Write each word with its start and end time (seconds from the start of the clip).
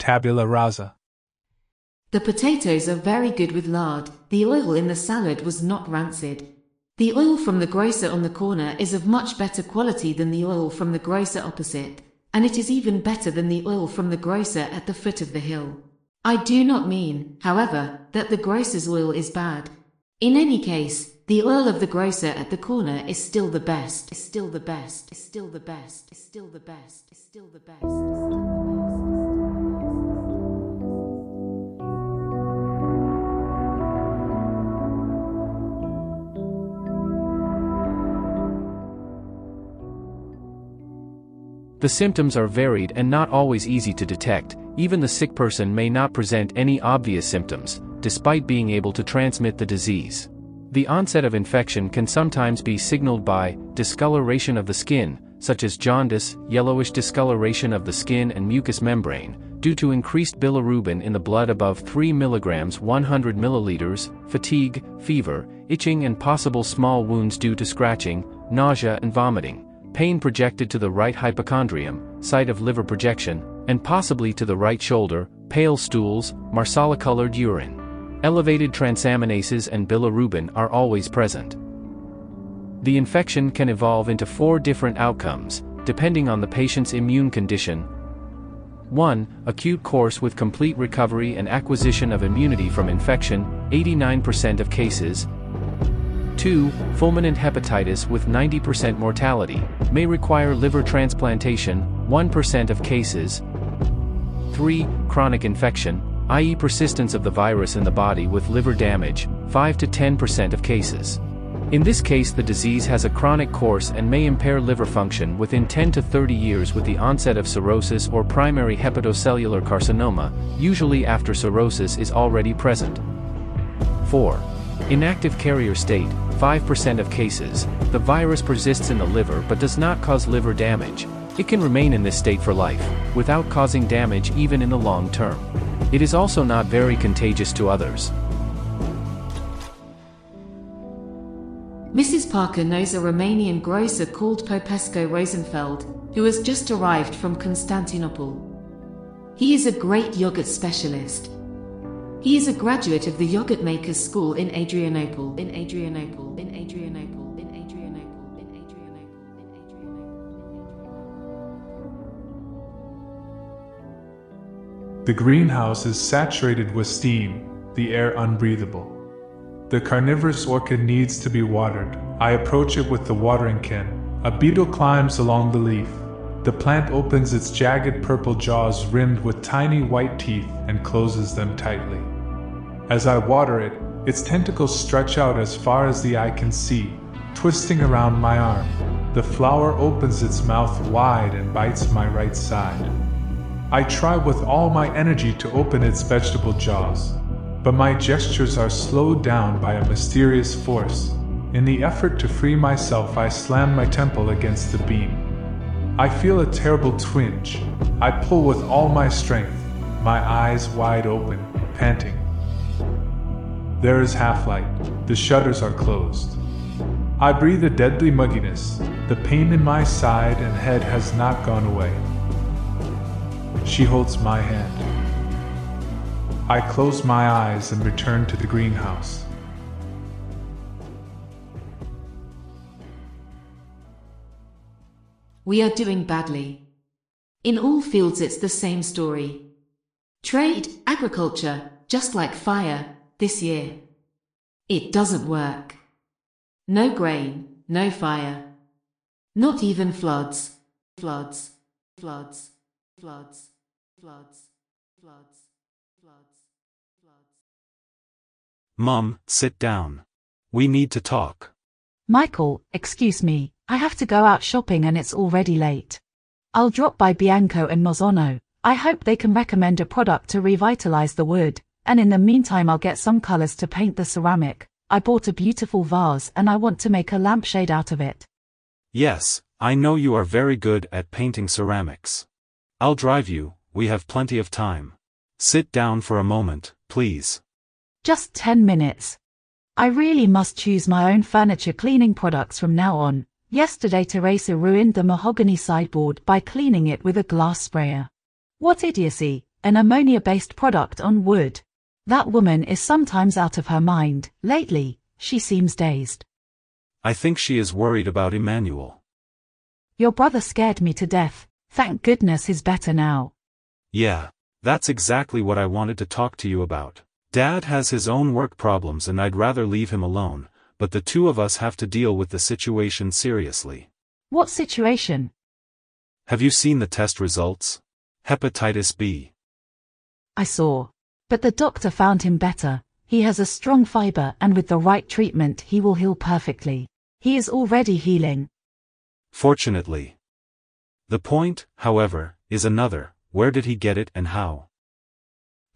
tabula 0.00 0.46
rasa. 0.46 0.96
The 2.10 2.20
potatoes 2.20 2.88
are 2.88 2.96
very 2.96 3.30
good 3.30 3.52
with 3.52 3.66
lard. 3.66 4.10
The 4.30 4.44
oil 4.44 4.72
in 4.74 4.88
the 4.88 4.96
salad 4.96 5.42
was 5.42 5.62
not 5.62 5.88
rancid. 5.88 6.48
The 6.96 7.12
oil 7.12 7.36
from 7.36 7.60
the 7.60 7.68
grocer 7.68 8.10
on 8.10 8.22
the 8.22 8.30
corner 8.30 8.74
is 8.78 8.92
of 8.92 9.06
much 9.06 9.38
better 9.38 9.62
quality 9.62 10.12
than 10.12 10.32
the 10.32 10.44
oil 10.44 10.70
from 10.70 10.92
the 10.92 10.98
grocer 10.98 11.40
opposite, 11.40 12.02
and 12.34 12.44
it 12.44 12.58
is 12.58 12.70
even 12.70 13.00
better 13.00 13.30
than 13.30 13.48
the 13.48 13.64
oil 13.66 13.86
from 13.86 14.10
the 14.10 14.16
grocer 14.16 14.66
at 14.72 14.86
the 14.86 14.94
foot 14.94 15.20
of 15.20 15.32
the 15.32 15.38
hill. 15.38 15.80
I 16.24 16.42
do 16.42 16.64
not 16.64 16.88
mean, 16.88 17.38
however, 17.42 18.00
that 18.12 18.28
the 18.28 18.36
grocer's 18.36 18.88
oil 18.88 19.12
is 19.12 19.30
bad. 19.30 19.70
In 20.20 20.36
any 20.36 20.58
case, 20.58 21.10
the 21.28 21.42
oil 21.42 21.68
of 21.68 21.80
the 21.80 21.86
grocer 21.86 22.34
at 22.36 22.50
the 22.50 22.58
corner 22.58 23.04
is 23.06 23.22
still 23.22 23.48
the 23.48 23.60
best, 23.60 24.10
is 24.12 24.22
still 24.22 24.48
the 24.48 24.60
best, 24.60 25.12
is 25.12 25.24
still 25.24 25.46
the 25.46 25.60
best, 25.60 26.10
is 26.10 26.18
still 26.18 26.48
the 26.48 26.60
best, 26.60 27.12
is 27.12 27.18
still 27.18 27.46
the 27.46 27.60
best. 27.60 29.19
The 41.80 41.88
symptoms 41.88 42.36
are 42.36 42.46
varied 42.46 42.92
and 42.94 43.08
not 43.08 43.30
always 43.30 43.66
easy 43.66 43.92
to 43.94 44.06
detect, 44.06 44.56
even 44.76 45.00
the 45.00 45.08
sick 45.08 45.34
person 45.34 45.74
may 45.74 45.88
not 45.88 46.12
present 46.12 46.52
any 46.56 46.80
obvious 46.80 47.26
symptoms, 47.26 47.80
despite 48.00 48.46
being 48.46 48.70
able 48.70 48.92
to 48.92 49.02
transmit 49.02 49.56
the 49.56 49.66
disease. 49.66 50.28
The 50.72 50.86
onset 50.86 51.24
of 51.24 51.34
infection 51.34 51.90
can 51.90 52.06
sometimes 52.06 52.62
be 52.62 52.78
signaled 52.78 53.24
by 53.24 53.58
discoloration 53.74 54.56
of 54.56 54.66
the 54.66 54.74
skin, 54.74 55.18
such 55.38 55.64
as 55.64 55.76
jaundice, 55.76 56.36
yellowish 56.48 56.92
discoloration 56.92 57.72
of 57.72 57.84
the 57.84 57.92
skin 57.92 58.30
and 58.32 58.46
mucous 58.46 58.80
membrane, 58.82 59.36
due 59.60 59.74
to 59.74 59.90
increased 59.90 60.38
bilirubin 60.38 61.02
in 61.02 61.12
the 61.12 61.20
blood 61.20 61.50
above 61.50 61.80
3 61.80 62.12
mg 62.12 62.78
100 62.78 63.36
ml, 63.36 64.30
fatigue, 64.30 64.84
fever, 65.00 65.48
itching 65.68 66.04
and 66.04 66.20
possible 66.20 66.62
small 66.62 67.04
wounds 67.04 67.38
due 67.38 67.54
to 67.54 67.64
scratching, 67.64 68.24
nausea 68.50 68.98
and 69.02 69.12
vomiting, 69.12 69.66
pain 69.92 70.20
projected 70.20 70.70
to 70.70 70.78
the 70.78 70.90
right 70.90 71.14
hypochondrium, 71.14 72.22
site 72.22 72.48
of 72.48 72.60
liver 72.60 72.84
projection, 72.84 73.42
and 73.68 73.82
possibly 73.82 74.32
to 74.32 74.44
the 74.44 74.56
right 74.56 74.80
shoulder, 74.80 75.28
pale 75.48 75.76
stools, 75.76 76.34
marsala-colored 76.52 77.34
urine. 77.34 78.20
Elevated 78.22 78.72
transaminases 78.72 79.68
and 79.68 79.88
bilirubin 79.88 80.50
are 80.54 80.70
always 80.70 81.08
present. 81.08 81.56
The 82.84 82.96
infection 82.96 83.50
can 83.50 83.68
evolve 83.68 84.08
into 84.08 84.26
four 84.26 84.58
different 84.58 84.98
outcomes, 84.98 85.62
depending 85.84 86.28
on 86.28 86.40
the 86.40 86.46
patient's 86.46 86.92
immune 86.92 87.30
condition. 87.30 87.82
1. 88.90 89.42
Acute 89.46 89.82
course 89.82 90.20
with 90.20 90.36
complete 90.36 90.76
recovery 90.76 91.36
and 91.36 91.48
acquisition 91.48 92.12
of 92.12 92.22
immunity 92.22 92.68
from 92.68 92.88
infection, 92.88 93.44
89% 93.70 94.60
of 94.60 94.70
cases, 94.70 95.28
2. 96.36 96.68
Fulminant 96.96 97.36
hepatitis 97.36 98.08
with 98.08 98.26
90% 98.26 98.98
mortality, 98.98 99.62
may 99.92 100.06
require 100.06 100.54
liver 100.54 100.82
transplantation, 100.82 101.82
1% 102.08 102.70
of 102.70 102.82
cases. 102.82 103.42
3. 104.52 104.86
Chronic 105.08 105.44
infection, 105.44 106.02
i.e. 106.30 106.54
persistence 106.54 107.14
of 107.14 107.24
the 107.24 107.30
virus 107.30 107.76
in 107.76 107.84
the 107.84 107.90
body 107.90 108.26
with 108.26 108.48
liver 108.48 108.74
damage, 108.74 109.28
5 109.48 109.76
to 109.78 109.86
10% 109.86 110.52
of 110.52 110.62
cases. 110.62 111.20
In 111.72 111.84
this 111.84 112.00
case 112.00 112.32
the 112.32 112.42
disease 112.42 112.84
has 112.86 113.04
a 113.04 113.10
chronic 113.10 113.52
course 113.52 113.90
and 113.90 114.10
may 114.10 114.26
impair 114.26 114.60
liver 114.60 114.84
function 114.84 115.38
within 115.38 115.68
10 115.68 115.92
to 115.92 116.02
30 116.02 116.34
years 116.34 116.74
with 116.74 116.84
the 116.84 116.98
onset 116.98 117.36
of 117.36 117.46
cirrhosis 117.46 118.08
or 118.08 118.24
primary 118.24 118.76
hepatocellular 118.76 119.62
carcinoma, 119.62 120.32
usually 120.60 121.06
after 121.06 121.32
cirrhosis 121.32 121.96
is 121.96 122.10
already 122.10 122.52
present. 122.52 122.98
4. 124.08 124.42
Inactive 124.90 125.38
carrier 125.38 125.76
state, 125.76 126.08
5% 126.40 126.98
of 126.98 127.08
cases, 127.12 127.68
the 127.92 127.98
virus 128.00 128.42
persists 128.42 128.90
in 128.90 128.98
the 128.98 129.04
liver 129.04 129.44
but 129.48 129.60
does 129.60 129.78
not 129.78 130.02
cause 130.02 130.26
liver 130.26 130.52
damage. 130.52 131.06
It 131.38 131.46
can 131.46 131.62
remain 131.62 131.92
in 131.92 132.02
this 132.02 132.18
state 132.18 132.42
for 132.42 132.52
life, 132.52 132.84
without 133.14 133.48
causing 133.48 133.86
damage 133.86 134.32
even 134.32 134.60
in 134.60 134.68
the 134.68 134.76
long 134.76 135.08
term. 135.10 135.38
It 135.92 136.02
is 136.02 136.12
also 136.12 136.42
not 136.42 136.66
very 136.66 136.96
contagious 136.96 137.52
to 137.52 137.68
others. 137.68 138.10
Mrs. 141.94 142.28
Parker 142.28 142.64
knows 142.64 142.92
a 142.92 142.98
Romanian 142.98 143.62
grocer 143.62 144.06
called 144.06 144.44
Popescu 144.44 145.06
Rosenfeld, 145.06 146.12
who 146.16 146.24
has 146.24 146.42
just 146.42 146.68
arrived 146.72 147.14
from 147.14 147.36
Constantinople. 147.36 148.44
He 149.36 149.54
is 149.54 149.66
a 149.66 149.72
great 149.72 150.16
yogurt 150.16 150.46
specialist. 150.46 151.30
He 152.22 152.36
is 152.36 152.48
a 152.48 152.52
graduate 152.52 153.06
of 153.06 153.16
the 153.16 153.24
Yogurt 153.24 153.62
Makers 153.62 154.02
School 154.02 154.34
in 154.34 154.54
Adrianople, 154.54 155.36
in 155.38 155.54
Adrianople, 155.54 156.36
in 156.38 156.54
Adrianople. 156.54 157.20
The 165.06 165.14
greenhouse 165.14 165.86
is 165.86 165.98
saturated 165.98 166.74
with 166.74 166.86
steam, 166.86 167.72
the 167.74 167.94
air 167.94 168.14
unbreathable. 168.16 168.86
The 169.70 169.80
carnivorous 169.80 170.46
orchid 170.46 170.80
needs 170.80 171.18
to 171.20 171.30
be 171.30 171.42
watered. 171.42 171.98
I 172.20 172.32
approach 172.32 172.76
it 172.76 172.88
with 172.88 173.06
the 173.06 173.14
watering 173.14 173.60
can. 173.60 174.20
A 174.24 174.30
beetle 174.30 174.66
climbs 174.66 175.18
along 175.18 175.52
the 175.52 175.58
leaf. 175.58 175.88
The 176.42 176.52
plant 176.52 176.90
opens 176.90 177.34
its 177.34 177.50
jagged 177.50 178.02
purple 178.02 178.34
jaws 178.34 178.86
rimmed 178.86 179.18
with 179.20 179.42
tiny 179.42 179.82
white 179.82 180.18
teeth 180.18 180.48
and 180.68 180.82
closes 180.82 181.34
them 181.34 181.54
tightly. 181.54 182.00
As 182.88 183.06
I 183.06 183.18
water 183.18 183.60
it, 183.60 183.74
its 184.06 184.22
tentacles 184.22 184.78
stretch 184.78 185.18
out 185.18 185.38
as 185.38 185.54
far 185.54 185.86
as 185.86 186.02
the 186.02 186.16
eye 186.16 186.30
can 186.30 186.50
see, 186.50 186.94
twisting 187.34 187.82
around 187.82 188.14
my 188.14 188.38
arm. 188.38 188.66
The 189.12 189.22
flower 189.22 189.72
opens 189.72 190.22
its 190.22 190.42
mouth 190.42 190.80
wide 190.88 191.34
and 191.34 191.52
bites 191.52 191.92
my 191.92 192.08
right 192.08 192.34
side. 192.34 192.90
I 193.70 193.82
try 193.82 194.16
with 194.16 194.42
all 194.42 194.70
my 194.70 194.92
energy 194.96 195.34
to 195.34 195.52
open 195.52 195.82
its 195.82 196.00
vegetable 196.00 196.54
jaws, 196.54 197.12
but 197.62 197.74
my 197.74 197.92
gestures 197.92 198.56
are 198.56 198.70
slowed 198.70 199.22
down 199.22 199.60
by 199.60 199.74
a 199.74 199.88
mysterious 199.90 200.54
force. 200.54 201.10
In 201.52 201.66
the 201.66 201.84
effort 201.84 202.18
to 202.20 202.28
free 202.28 202.56
myself, 202.56 203.18
I 203.18 203.28
slam 203.28 203.76
my 203.76 203.84
temple 203.84 204.30
against 204.30 204.72
the 204.72 204.78
beam. 204.84 205.19
I 205.98 206.08
feel 206.08 206.40
a 206.40 206.46
terrible 206.46 206.96
twinge. 206.98 207.62
I 208.00 208.10
pull 208.10 208.44
with 208.44 208.62
all 208.64 208.88
my 208.88 209.08
strength, 209.08 209.52
my 210.02 210.18
eyes 210.18 210.68
wide 210.68 211.06
open, 211.06 211.38
panting. 211.74 212.16
There 213.82 214.00
is 214.00 214.14
half 214.14 214.46
light. 214.46 214.66
The 215.06 215.16
shutters 215.16 215.62
are 215.62 215.72
closed. 215.72 216.38
I 217.20 217.32
breathe 217.32 217.64
a 217.64 217.70
deadly 217.70 218.10
mugginess. 218.10 218.78
The 219.08 219.16
pain 219.16 219.52
in 219.52 219.62
my 219.62 219.84
side 219.84 220.38
and 220.38 220.54
head 220.56 220.82
has 220.82 221.12
not 221.14 221.44
gone 221.44 221.66
away. 221.66 221.94
She 223.66 223.84
holds 223.84 224.16
my 224.18 224.40
hand. 224.40 224.72
I 226.48 226.60
close 226.60 227.04
my 227.04 227.28
eyes 227.28 227.72
and 227.72 227.84
return 227.84 228.26
to 228.26 228.36
the 228.36 228.46
greenhouse. 228.46 229.24
We 235.50 235.62
are 235.62 235.70
doing 235.70 236.04
badly. 236.04 236.62
In 237.42 237.58
all 237.58 237.82
fields, 237.82 238.20
it's 238.20 238.36
the 238.36 238.48
same 238.48 238.84
story. 238.84 239.46
Trade, 240.22 240.68
agriculture, 240.86 241.72
just 241.88 242.14
like 242.14 242.34
fire, 242.34 242.96
this 243.18 243.42
year. 243.42 243.80
It 244.68 244.92
doesn't 244.92 245.26
work. 245.26 245.74
No 246.68 246.94
grain, 246.94 247.64
no 247.66 247.90
fire. 247.90 248.44
Not 249.34 249.64
even 249.64 249.90
floods. 249.90 250.52
Floods, 250.98 251.50
floods, 251.98 252.50
floods, 253.00 253.48
floods, 254.00 254.42
floods, 255.00 255.38
floods, 256.00 256.38
floods. 257.02 257.34
Mum, 258.78 259.18
sit 259.26 259.58
down. 259.58 260.04
We 260.52 260.68
need 260.68 260.92
to 260.92 261.00
talk. 261.00 261.50
Michael, 262.06 262.62
excuse 262.72 263.20
me, 263.20 263.52
I 263.70 263.76
have 263.76 263.94
to 263.98 264.04
go 264.04 264.24
out 264.24 264.42
shopping 264.42 264.84
and 264.84 264.98
it's 264.98 265.14
already 265.14 265.54
late. 265.54 266.00
I'll 266.54 266.70
drop 266.70 266.98
by 266.98 267.12
Bianco 267.12 267.68
and 267.68 267.86
Mozono. 267.86 268.40
I 268.64 268.74
hope 268.74 269.04
they 269.04 269.14
can 269.14 269.32
recommend 269.32 269.78
a 269.78 269.86
product 269.86 270.30
to 270.30 270.40
revitalize 270.40 271.14
the 271.14 271.24
wood, 271.24 271.60
and 271.86 272.00
in 272.00 272.08
the 272.08 272.18
meantime 272.18 272.68
I'll 272.68 272.78
get 272.78 272.98
some 272.98 273.20
colors 273.20 273.54
to 273.54 273.68
paint 273.68 273.94
the 273.94 274.04
ceramic. 274.04 274.66
I 274.90 274.98
bought 274.98 275.28
a 275.28 275.32
beautiful 275.32 275.84
vase 275.84 276.32
and 276.34 276.50
I 276.50 276.56
want 276.56 276.80
to 276.80 276.90
make 276.90 277.12
a 277.12 277.18
lampshade 277.18 277.70
out 277.70 277.92
of 277.92 278.00
it. 278.00 278.26
Yes, 278.92 279.40
I 279.60 279.76
know 279.76 279.94
you 279.94 280.14
are 280.14 280.24
very 280.24 280.56
good 280.56 280.88
at 280.90 281.12
painting 281.12 281.46
ceramics. 281.46 282.26
I'll 282.80 282.96
drive 282.96 283.28
you, 283.28 283.54
we 283.72 283.86
have 283.86 284.08
plenty 284.08 284.40
of 284.40 284.50
time. 284.50 284.94
Sit 285.38 285.70
down 285.70 286.00
for 286.00 286.18
a 286.18 286.24
moment, 286.24 286.74
please. 286.88 287.40
Just 288.02 288.34
10 288.34 288.66
minutes. 288.66 289.16
I 289.76 289.86
really 289.86 290.26
must 290.26 290.58
choose 290.58 290.88
my 290.88 291.12
own 291.12 291.22
furniture 291.22 291.72
cleaning 291.72 292.14
products 292.14 292.58
from 292.58 292.74
now 292.74 292.96
on. 292.96 293.26
Yesterday 293.52 294.04
Teresa 294.04 294.56
ruined 294.56 294.94
the 294.94 295.02
mahogany 295.02 295.56
sideboard 295.56 296.20
by 296.24 296.38
cleaning 296.38 296.86
it 296.86 297.02
with 297.02 297.18
a 297.18 297.24
glass 297.24 297.60
sprayer. 297.60 298.08
What 298.58 298.84
idiocy! 298.84 299.44
an 299.64 299.76
ammonia-based 299.76 300.54
product 300.54 301.00
on 301.00 301.24
wood. 301.24 301.60
That 302.06 302.30
woman 302.30 302.62
is 302.62 302.80
sometimes 302.80 303.36
out 303.36 303.58
of 303.58 303.66
her 303.66 303.80
mind. 303.80 304.30
Lately, 304.42 305.00
she 305.18 305.40
seems 305.40 305.74
dazed. 305.74 306.24
I 307.02 307.12
think 307.12 307.38
she 307.38 307.58
is 307.58 307.74
worried 307.74 308.06
about 308.06 308.34
Emmanuel. 308.34 309.02
Your 309.98 310.12
brother 310.12 310.40
scared 310.40 310.80
me 310.80 310.94
to 310.94 311.06
death. 311.06 311.48
Thank 311.70 312.02
goodness 312.02 312.46
he's 312.46 312.62
better 312.62 312.92
now. 312.92 313.32
Yeah, 313.92 314.30
that's 314.62 314.88
exactly 314.88 315.42
what 315.42 315.58
I 315.58 315.66
wanted 315.66 315.98
to 315.98 316.06
talk 316.06 316.36
to 316.38 316.48
you 316.48 316.62
about. 316.62 317.02
Dad 317.32 317.64
has 317.64 317.90
his 317.90 318.08
own 318.08 318.32
work 318.32 318.56
problems 318.56 319.08
and 319.08 319.20
I'd 319.20 319.36
rather 319.36 319.66
leave 319.66 319.90
him 319.90 320.02
alone, 320.02 320.48
but 320.80 320.92
the 320.92 321.02
two 321.02 321.28
of 321.28 321.38
us 321.38 321.58
have 321.58 321.76
to 321.76 321.86
deal 321.86 322.16
with 322.16 322.30
the 322.30 322.38
situation 322.38 323.12
seriously. 323.12 323.90
What 324.30 324.48
situation? 324.48 325.30
Have 326.28 326.40
you 326.40 326.50
seen 326.50 326.78
the 326.78 326.86
test 326.86 327.20
results? 327.20 327.82
Hepatitis 328.26 328.96
B. 328.96 329.32
I 330.38 330.44
saw. 330.44 330.88
But 331.28 331.42
the 331.42 331.50
doctor 331.50 331.90
found 331.90 332.22
him 332.22 332.38
better. 332.38 332.80
He 333.06 333.20
has 333.22 333.38
a 333.38 333.44
strong 333.44 333.84
fiber 333.84 334.34
and 334.40 334.56
with 334.56 334.68
the 334.68 334.78
right 334.78 335.06
treatment 335.06 335.60
he 335.60 335.82
will 335.82 335.96
heal 335.96 336.14
perfectly. 336.14 336.88
He 337.20 337.36
is 337.36 337.50
already 337.50 337.98
healing. 337.98 338.48
Fortunately. 339.32 340.16
The 341.10 341.18
point, 341.18 341.66
however, 341.76 342.36
is 342.48 342.64
another, 342.64 343.12
where 343.32 343.50
did 343.50 343.66
he 343.66 343.76
get 343.76 343.98
it 343.98 344.10
and 344.14 344.28
how? 344.28 344.68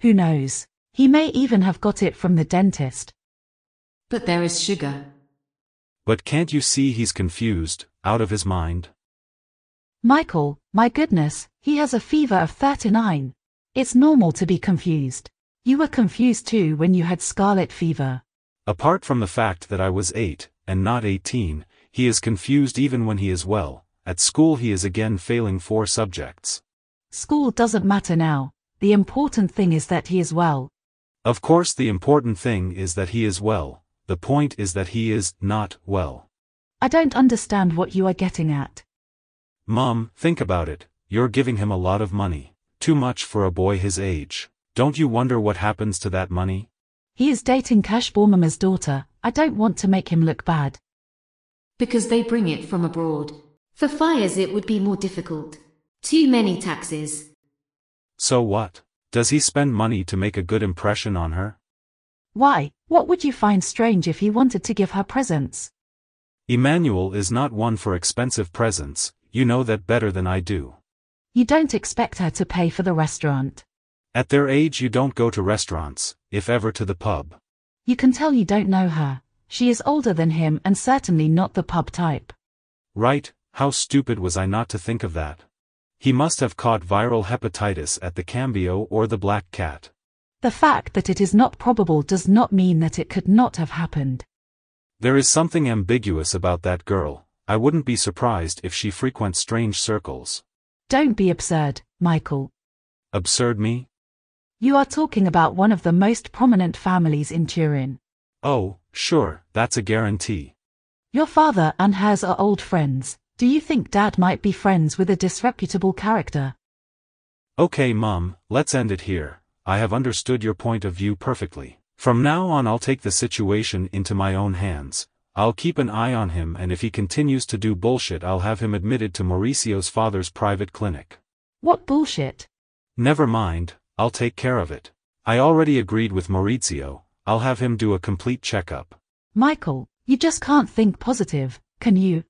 Who 0.01 0.15
knows? 0.15 0.67
He 0.95 1.09
may 1.09 1.27
even 1.29 1.61
have 1.61 1.83
got 1.83 2.03
it 2.03 2.17
from 2.17 2.37
the 2.37 2.45
dentist. 2.47 3.13
But 4.11 4.27
there 4.27 4.43
is 4.43 4.61
sugar. 4.61 5.07
But 6.07 6.25
can't 6.25 6.53
you 6.53 6.61
see 6.61 6.93
he's 6.93 7.13
confused, 7.13 7.87
out 8.05 8.21
of 8.21 8.31
his 8.31 8.45
mind? 8.45 8.89
Michael, 10.03 10.59
my 10.73 10.89
goodness, 10.89 11.49
he 11.63 11.79
has 11.79 11.95
a 11.95 12.01
fever 12.01 12.37
of 12.37 12.51
39. 12.51 13.33
It's 13.75 13.95
normal 13.95 14.33
to 14.33 14.45
be 14.45 14.59
confused. 14.59 15.31
You 15.65 15.79
were 15.79 15.89
confused 15.89 16.47
too 16.47 16.77
when 16.77 16.93
you 16.93 17.05
had 17.05 17.23
scarlet 17.23 17.73
fever. 17.73 18.23
Apart 18.67 19.05
from 19.05 19.21
the 19.21 19.27
fact 19.27 19.69
that 19.71 19.81
I 19.81 19.89
was 19.89 20.13
8, 20.15 20.51
and 20.67 20.85
not 20.85 21.05
18, 21.05 21.65
he 21.91 22.07
is 22.07 22.21
confused 22.21 22.79
even 22.79 23.07
when 23.07 23.19
he 23.19 23.31
is 23.31 23.47
well. 23.47 23.85
At 24.05 24.21
school 24.21 24.57
he 24.57 24.73
is 24.73 24.85
again 24.85 25.17
failing 25.17 25.59
four 25.59 25.87
subjects. 25.87 26.63
School 27.11 27.51
doesn't 27.51 27.85
matter 27.85 28.17
now. 28.17 28.51
The 28.81 28.93
important 28.93 29.51
thing 29.51 29.73
is 29.73 29.87
that 29.87 30.09
he 30.09 30.21
is 30.21 30.35
well. 30.35 30.69
Of 31.25 31.41
course 31.41 31.73
the 31.73 31.89
important 31.89 32.39
thing 32.39 32.73
is 32.73 32.95
that 32.95 33.11
he 33.11 33.25
is 33.25 33.41
well. 33.41 33.84
The 34.07 34.17
point 34.19 34.55
is 34.59 34.75
that 34.75 34.89
he 34.89 35.13
is 35.13 35.35
not 35.41 35.77
well. 35.87 36.29
I 36.81 36.89
don't 36.89 37.17
understand 37.17 37.77
what 37.77 37.95
you 37.95 38.07
are 38.07 38.13
getting 38.13 38.53
at. 38.53 38.85
Mom, 39.67 40.11
think 40.15 40.41
about 40.41 40.69
it. 40.69 40.87
You're 41.09 41.29
giving 41.29 41.57
him 41.57 41.71
a 41.71 41.77
lot 41.77 42.03
of 42.03 42.13
money. 42.13 42.55
Too 42.81 42.95
much 42.95 43.25
for 43.25 43.45
a 43.45 43.51
boy 43.51 43.79
his 43.79 43.99
age. 43.99 44.51
Don't 44.75 44.99
you 44.99 45.09
wonder 45.09 45.41
what 45.41 45.57
happens 45.57 45.99
to 46.01 46.11
that 46.11 46.31
money? 46.31 46.69
He 47.15 47.31
is 47.31 47.43
dating 47.43 47.83
Cash 47.83 48.13
Bormama's 48.13 48.59
daughter. 48.59 49.07
I 49.23 49.31
don't 49.31 49.57
want 49.57 49.79
to 49.79 49.89
make 49.89 50.11
him 50.11 50.23
look 50.23 50.45
bad. 50.45 50.79
Because 51.79 52.09
they 52.09 52.23
bring 52.23 52.49
it 52.49 52.65
from 52.67 52.85
abroad. 52.85 53.33
For 53.73 53.89
fires 53.89 54.37
it 54.37 54.53
would 54.53 54.67
be 54.67 54.81
more 54.81 54.97
difficult. 54.97 55.57
Too 56.03 56.29
many 56.29 56.61
taxes. 56.61 57.31
So 58.19 58.43
what? 58.43 58.83
Does 59.13 59.31
he 59.31 59.39
spend 59.39 59.75
money 59.75 60.05
to 60.05 60.17
make 60.17 60.37
a 60.37 60.43
good 60.43 60.63
impression 60.63 61.17
on 61.17 61.33
her? 61.33 61.57
Why, 62.35 62.73
what 62.89 63.07
would 63.07 63.23
you 63.23 63.33
find 63.33 63.63
strange 63.63 64.09
if 64.09 64.19
he 64.19 64.29
wanted 64.29 64.65
to 64.65 64.75
give 64.75 64.91
her 64.91 65.05
presents? 65.05 65.71
Emmanuel 66.49 67.15
is 67.15 67.31
not 67.31 67.53
one 67.53 67.77
for 67.77 67.95
expensive 67.95 68.53
presents, 68.53 69.13
you 69.31 69.45
know 69.45 69.63
that 69.63 69.87
better 69.87 70.11
than 70.11 70.27
I 70.27 70.41
do. 70.41 70.75
You 71.33 71.45
don't 71.45 71.75
expect 71.75 72.19
her 72.19 72.31
to 72.31 72.45
pay 72.45 72.71
for 72.71 72.83
the 72.83 72.93
restaurant. 72.93 73.65
At 74.17 74.31
their 74.31 74.49
age 74.49 74.81
you 74.81 74.89
don't 74.89 75.15
go 75.15 75.31
to 75.31 75.43
restaurants, 75.43 76.17
if 76.33 76.49
ever 76.49 76.73
to 76.73 76.85
the 76.85 76.97
pub. 76.97 77.37
You 77.87 77.95
can 77.95 78.11
tell 78.11 78.33
you 78.35 78.45
don't 78.45 78.69
know 78.69 78.89
her. 78.89 79.23
She 79.47 79.69
is 79.69 79.83
older 79.87 80.13
than 80.13 80.31
him 80.31 80.61
and 80.65 80.77
certainly 80.77 81.29
not 81.29 81.55
the 81.55 81.63
pub 81.63 81.93
type. 81.93 82.33
Right, 82.97 83.33
how 83.53 83.71
stupid 83.71 84.19
was 84.19 84.37
I 84.37 84.47
not 84.47 84.69
to 84.71 84.79
think 84.79 85.05
of 85.05 85.13
that? 85.13 85.41
He 85.99 86.13
must 86.13 86.41
have 86.41 86.57
caught 86.57 86.83
viral 86.83 87.27
hepatitis 87.27 87.99
at 88.03 88.17
the 88.17 88.25
Cambio 88.25 88.89
or 88.91 89.07
the 89.07 89.19
Black 89.19 89.49
Cat. 89.53 89.91
The 90.45 90.51
fact 90.51 90.93
that 90.93 91.09
it 91.09 91.23
is 91.23 91.33
not 91.33 91.57
probable 91.57 92.03
does 92.03 92.29
not 92.29 92.53
mean 92.53 92.81
that 92.81 92.99
it 92.99 93.09
could 93.09 93.27
not 93.27 93.57
have 93.57 93.71
happened. 93.71 94.27
There 95.01 95.17
is 95.17 95.27
something 95.27 95.71
ambiguous 95.71 96.35
about 96.35 96.61
that 96.65 96.85
girl. 96.85 97.25
I 97.49 97.57
wouldn't 97.57 97.87
be 97.87 97.97
surprised 97.97 98.61
if 98.63 98.75
she 98.75 98.91
frequents 98.91 99.39
strange 99.39 99.81
circles. 99.81 100.45
Don't 100.91 101.15
be 101.15 101.31
absurd, 101.31 101.81
Michael. 101.99 102.51
Absurd 103.15 103.59
me? 103.59 103.89
You 104.61 104.77
are 104.77 104.85
talking 104.85 105.27
about 105.27 105.57
one 105.57 105.73
of 105.73 105.83
the 105.83 105.93
most 105.93 106.31
prominent 106.31 106.77
families 106.77 107.33
in 107.33 107.47
Turin. 107.47 107.99
Oh, 108.43 108.77
sure, 108.93 109.45
that's 109.55 109.79
a 109.79 109.83
guarantee. 109.83 110.57
Your 111.11 111.27
father 111.27 111.73
and 111.79 111.95
hers 111.95 112.23
are 112.23 112.39
old 112.39 112.61
friends. 112.61 113.17
Do 113.39 113.47
you 113.47 113.63
think 113.63 113.91
dad 113.91 114.19
might 114.19 114.43
be 114.43 114.53
friends 114.53 114.99
with 114.99 115.09
a 115.09 115.17
disreputable 115.17 115.95
character? 115.95 116.55
Okay, 117.59 117.95
Mum, 117.95 118.37
let's 118.51 118.75
end 118.75 118.93
it 118.93 119.09
here. 119.09 119.41
I 119.67 119.79
have 119.79 119.95
understood 119.95 120.45
your 120.45 120.53
point 120.53 120.85
of 120.85 120.93
view 120.93 121.17
perfectly. 121.17 121.79
From 121.97 122.23
now 122.23 122.49
on, 122.49 122.67
I'll 122.67 122.79
take 122.79 123.01
the 123.01 123.11
situation 123.11 123.89
into 123.93 124.15
my 124.15 124.35
own 124.35 124.55
hands. 124.55 125.09
I'll 125.35 125.55
keep 125.55 125.79
an 125.79 125.89
eye 125.89 126.13
on 126.13 126.29
him 126.31 126.55
and 126.61 126.71
if 126.71 126.83
he 126.83 126.91
continues 126.91 127.47
to 127.47 127.57
do 127.57 127.75
bullshit 127.75 128.23
I'll 128.23 128.41
have 128.41 128.61
him 128.61 128.75
admitted 128.75 129.15
to 129.15 129.25
Maurizio's 129.25 129.89
father's 129.89 130.29
private 130.29 130.75
clinic. 130.75 131.19
What 131.63 131.87
bullshit? 131.87 132.47
Never 132.99 133.27
mind, 133.27 133.73
I'll 133.97 134.11
take 134.11 134.37
care 134.37 134.59
of 134.59 134.71
it. 134.71 134.93
I 135.25 135.39
already 135.39 135.79
agreed 135.79 136.13
with 136.13 136.29
Maurizio, 136.29 137.05
I'll 137.27 137.39
have 137.39 137.61
him 137.61 137.79
do 137.79 137.95
a 137.95 137.99
complete 137.99 138.43
checkup. 138.43 138.95
Michael, 139.35 139.89
you 140.05 140.19
just 140.19 140.43
can't 140.43 140.69
think 140.69 140.99
positive, 140.99 141.59
can 141.81 141.97
you? 141.97 142.23